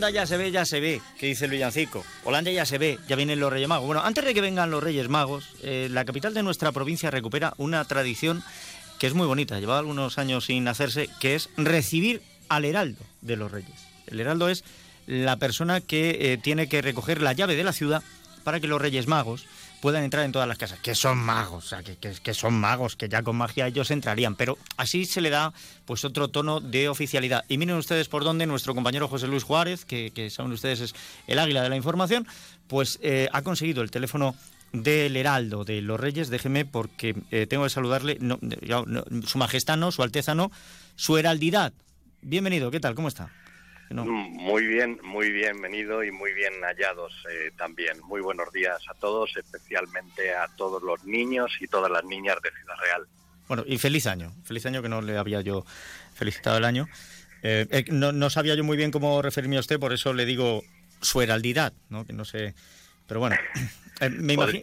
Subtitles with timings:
[0.00, 2.02] Holanda ya se ve, ya se ve, que dice el villancico.
[2.24, 3.84] Holanda ya se ve, ya vienen los Reyes Magos.
[3.84, 7.52] Bueno, antes de que vengan los Reyes Magos, eh, la capital de nuestra provincia recupera
[7.58, 8.42] una tradición
[8.98, 13.36] que es muy bonita, lleva algunos años sin hacerse, que es recibir al heraldo de
[13.36, 13.78] los Reyes.
[14.06, 14.64] El heraldo es
[15.06, 18.02] la persona que eh, tiene que recoger la llave de la ciudad
[18.42, 19.44] para que los Reyes Magos
[19.80, 21.74] puedan entrar en todas las casas, que son magos,
[22.22, 25.52] que, son magos, que ya con magia ellos entrarían, pero así se le da
[25.84, 27.44] pues otro tono de oficialidad.
[27.48, 30.94] Y miren ustedes por dónde nuestro compañero José Luis Juárez, que, que saben ustedes es
[31.26, 32.26] el águila de la información,
[32.68, 34.34] pues eh, ha conseguido el teléfono
[34.72, 38.18] del Heraldo de los Reyes, déjeme porque eh, tengo que saludarle,
[39.26, 40.52] su majestad no, su alteza no,
[40.96, 41.72] su heraldidad.
[42.22, 42.94] Bienvenido, ¿qué tal?
[42.94, 43.32] ¿Cómo está?
[43.92, 48.00] Muy bien, muy bienvenido y muy bien hallados eh, también.
[48.04, 52.50] Muy buenos días a todos, especialmente a todos los niños y todas las niñas de
[52.52, 53.06] Ciudad Real.
[53.48, 55.64] Bueno, y feliz año, feliz año que no le había yo
[56.14, 56.88] felicitado el año.
[57.42, 60.62] Eh, eh, no, sabía yo muy bien cómo referirme a usted, por eso le digo
[61.00, 62.06] su heraldidad, ¿no?
[62.06, 62.54] Que no sé,
[63.08, 63.36] pero bueno,
[64.10, 64.62] me imagino...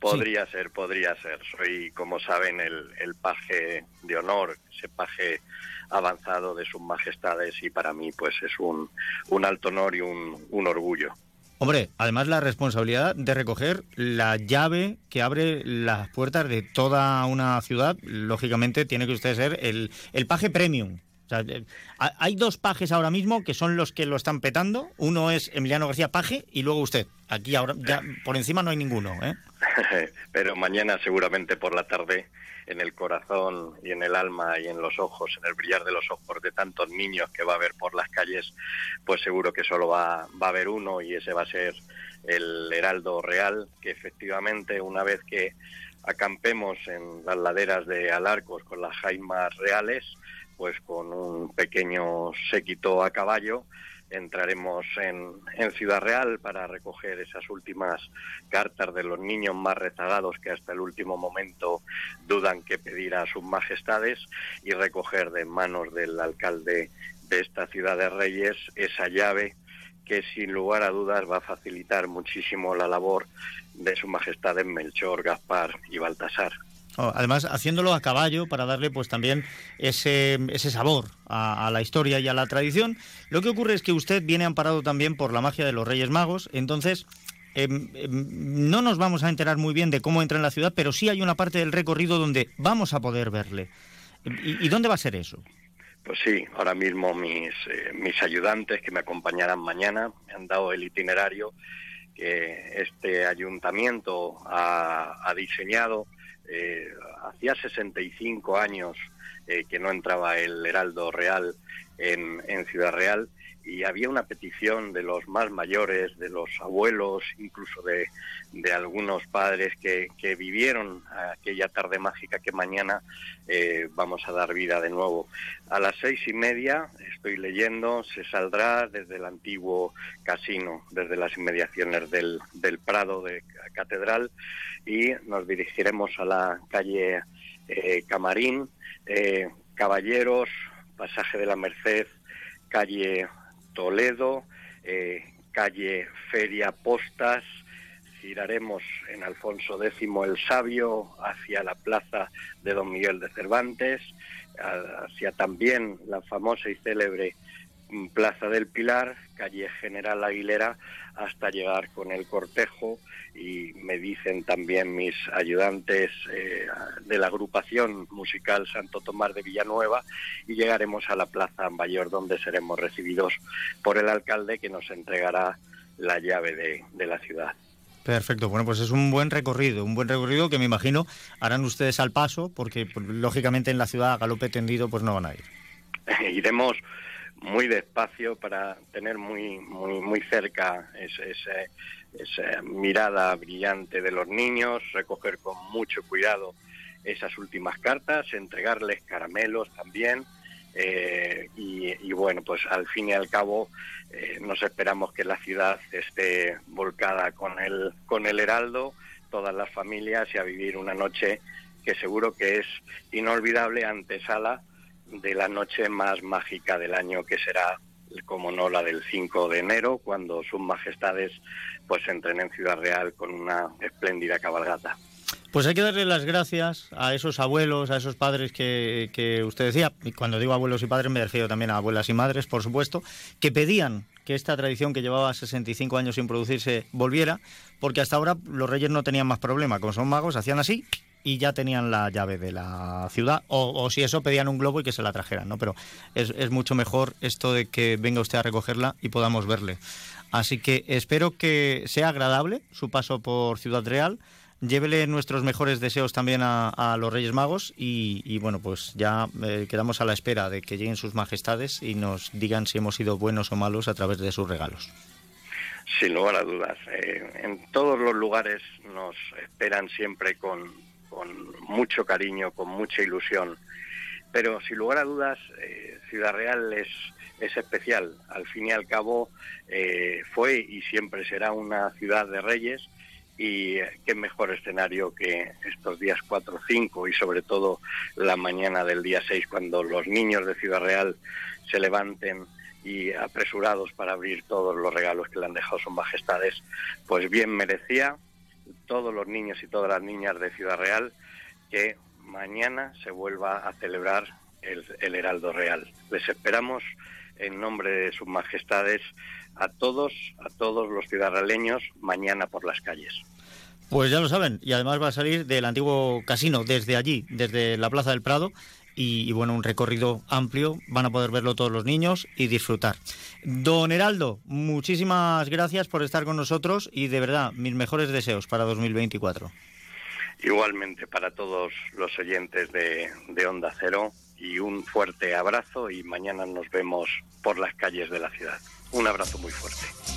[0.00, 1.38] podría ser, podría ser.
[1.56, 5.40] Soy, como saben, el, el paje de honor, ese paje
[5.90, 8.90] avanzado de sus majestades y para mí pues es un,
[9.28, 11.12] un alto honor y un, un orgullo.
[11.58, 17.58] Hombre, además la responsabilidad de recoger la llave que abre las puertas de toda una
[17.62, 20.98] ciudad, lógicamente tiene que usted ser el, el paje premium.
[21.30, 21.64] Eh,
[21.96, 24.90] hay dos pajes ahora mismo que son los que lo están petando.
[24.96, 27.06] Uno es Emiliano García Paje y luego usted.
[27.28, 29.14] Aquí ahora ya por encima no hay ninguno.
[29.22, 29.34] ¿eh?
[30.32, 32.26] Pero mañana seguramente por la tarde
[32.66, 35.92] en el corazón y en el alma y en los ojos, en el brillar de
[35.92, 38.52] los ojos de tantos niños que va a haber por las calles,
[39.04, 41.74] pues seguro que solo va, va a haber uno y ese va a ser
[42.26, 45.54] el Heraldo Real, que efectivamente una vez que
[46.02, 50.04] acampemos en las laderas de Alarcos con las jaimas reales,
[50.56, 53.64] pues con un pequeño séquito a caballo,
[54.10, 58.00] entraremos en, en, Ciudad Real para recoger esas últimas
[58.48, 61.82] cartas de los niños más rezagados que hasta el último momento
[62.26, 64.20] dudan que pedir a sus majestades
[64.62, 66.90] y recoger de manos del alcalde
[67.28, 69.56] de esta ciudad de Reyes esa llave
[70.04, 73.26] que sin lugar a dudas va a facilitar muchísimo la labor
[73.74, 76.52] de sus majestades Melchor, Gaspar y Baltasar.
[76.96, 79.44] Además, haciéndolo a caballo para darle pues también
[79.78, 82.96] ese, ese sabor a, la historia y a la tradición.
[83.28, 86.10] Lo que ocurre es que usted viene amparado también por la magia de los Reyes
[86.10, 87.06] Magos, entonces
[87.54, 90.92] em, no nos vamos a enterar muy bien de cómo entra en la ciudad, pero
[90.92, 93.68] sí hay una parte del recorrido donde vamos a poder verle.
[94.24, 95.40] ¿Y, dónde va a ser eso?
[96.02, 100.72] Pues sí, ahora mismo mis, eh, mis ayudantes que me acompañarán mañana me han dado
[100.72, 101.52] el itinerario
[102.12, 106.06] que este ayuntamiento ha diseñado
[106.48, 106.88] eh,
[107.22, 108.96] hacía 65 años
[109.46, 111.54] eh, que no entraba el Heraldo Real
[111.98, 113.28] en, Ciudad Real
[113.64, 118.08] y había una petición de los más mayores, de los abuelos, incluso de,
[118.72, 123.02] algunos padres que, vivieron aquella tarde mágica que mañana
[123.46, 125.28] eh, vamos a dar vida de nuevo.
[125.68, 129.94] A las seis y media, estoy leyendo, se saldrá desde el antiguo
[130.24, 134.30] casino, desde las inmediaciones del, del Prado de Catedral
[134.86, 137.05] y nos dirigiremos a la calle
[137.68, 138.68] eh, Camarín,
[139.06, 140.48] eh, Caballeros,
[140.96, 142.06] Pasaje de la Merced,
[142.68, 143.28] calle
[143.74, 144.44] Toledo,
[144.84, 145.22] eh,
[145.52, 147.44] calle Feria Postas,
[148.20, 152.30] giraremos en Alfonso X el Sabio hacia la plaza
[152.62, 154.02] de Don Miguel de Cervantes,
[154.58, 157.36] hacia también la famosa y célebre
[158.12, 160.76] Plaza del Pilar, calle General Aguilera,
[161.16, 162.98] hasta llegar con el cortejo
[163.34, 166.66] y me dicen también mis ayudantes eh,
[167.04, 170.02] de la agrupación musical Santo Tomás de Villanueva
[170.46, 173.34] y llegaremos a la Plaza Mayor donde seremos recibidos
[173.82, 175.58] por el alcalde que nos entregará
[175.98, 177.54] la llave de, de la ciudad.
[178.02, 181.06] Perfecto, bueno, pues es un buen recorrido, un buen recorrido que me imagino
[181.40, 185.14] harán ustedes al paso, porque pues, lógicamente en la ciudad a galope tendido pues no
[185.14, 185.42] van a ir.
[186.32, 186.76] Iremos
[187.46, 191.30] muy despacio para tener muy muy muy cerca ese,
[192.18, 196.54] esa mirada brillante de los niños, recoger con mucho cuidado
[197.04, 200.24] esas últimas cartas, entregarles caramelos también.
[200.74, 203.70] Eh, y, bueno, pues al fin y al cabo
[204.10, 208.92] eh, nos esperamos que la ciudad esté volcada con el, con el heraldo,
[209.30, 211.40] todas las familias y a vivir una noche
[211.84, 212.66] que seguro que es
[213.12, 214.60] inolvidable antesala
[215.10, 217.78] de la noche más mágica del año que será
[218.24, 221.32] como no la del 5 de enero, cuando sus majestades
[221.86, 224.96] pues entren en Ciudad Real con una espléndida cabalgata.
[225.52, 229.64] Pues hay que darle las gracias a esos abuelos, a esos padres que, que usted
[229.64, 232.62] decía, y cuando digo abuelos y padres me refiero también a abuelas y madres, por
[232.62, 233.02] supuesto,
[233.40, 237.40] que pedían que esta tradición que llevaba 65 años sin producirse volviera,
[237.80, 240.84] porque hasta ahora los reyes no tenían más problema, con son magos hacían así
[241.26, 244.84] y ya tenían la llave de la ciudad, o, si eso pedían un globo y
[244.84, 245.58] que se la trajeran, ¿no?
[245.58, 245.74] Pero
[246.14, 249.76] es, mucho mejor esto de que venga usted a recogerla y podamos verle.
[250.30, 254.20] Así que espero que sea agradable su paso por Ciudad Real
[254.60, 260.00] llévele nuestros mejores deseos también a, los Reyes Magos y, bueno, pues ya eh, quedamos
[260.00, 263.50] a la espera de que lleguen sus majestades y nos digan si hemos sido buenos
[263.50, 264.92] o malos a través de sus regalos.
[265.98, 266.78] Sin lugar a dudas.
[266.88, 268.62] Eh, en todos los lugares
[268.94, 270.85] nos esperan siempre con,
[271.68, 273.56] mucho cariño, con mucha ilusión.
[274.32, 276.88] Pero sin lugar a dudas, eh, Ciudad Real es,
[277.40, 278.16] es especial.
[278.28, 279.30] Al fin y al cabo,
[280.32, 282.88] fue y siempre será una ciudad de reyes
[283.38, 287.80] y qué mejor escenario que estos días 4 5 y sobre todo
[288.14, 291.16] la mañana del día 6 cuando los niños de Ciudad Real
[291.70, 292.46] se levanten
[292.82, 296.62] y apresurados para abrir todos los regalos que le han dejado sus majestades,
[297.06, 298.16] pues bien merecía
[298.86, 301.12] todos los niños y todas las niñas de Ciudad Real
[301.70, 304.24] que mañana se vuelva a celebrar
[304.62, 305.90] el, el Heraldo Real.
[306.10, 306.82] Les esperamos
[307.38, 309.02] en nombre de sus majestades
[309.54, 313.14] a todos, a todos los ciudadanos mañana por las calles.
[313.88, 317.76] Pues ya lo saben, y además va a salir del antiguo casino, desde allí, desde
[317.76, 318.52] la Plaza del Prado,
[318.96, 322.96] y, bueno, un recorrido amplio, van a poder verlo todos los niños y disfrutar.
[323.44, 328.64] Don Heraldo, muchísimas gracias por estar con nosotros y de verdad, mis mejores deseos para
[328.64, 329.52] 2024.
[330.42, 336.46] Igualmente para todos los oyentes de, de Onda Cero y un fuerte abrazo y mañana
[336.46, 337.08] nos vemos
[337.42, 338.58] por las calles de la ciudad.
[338.92, 340.15] Un abrazo muy fuerte.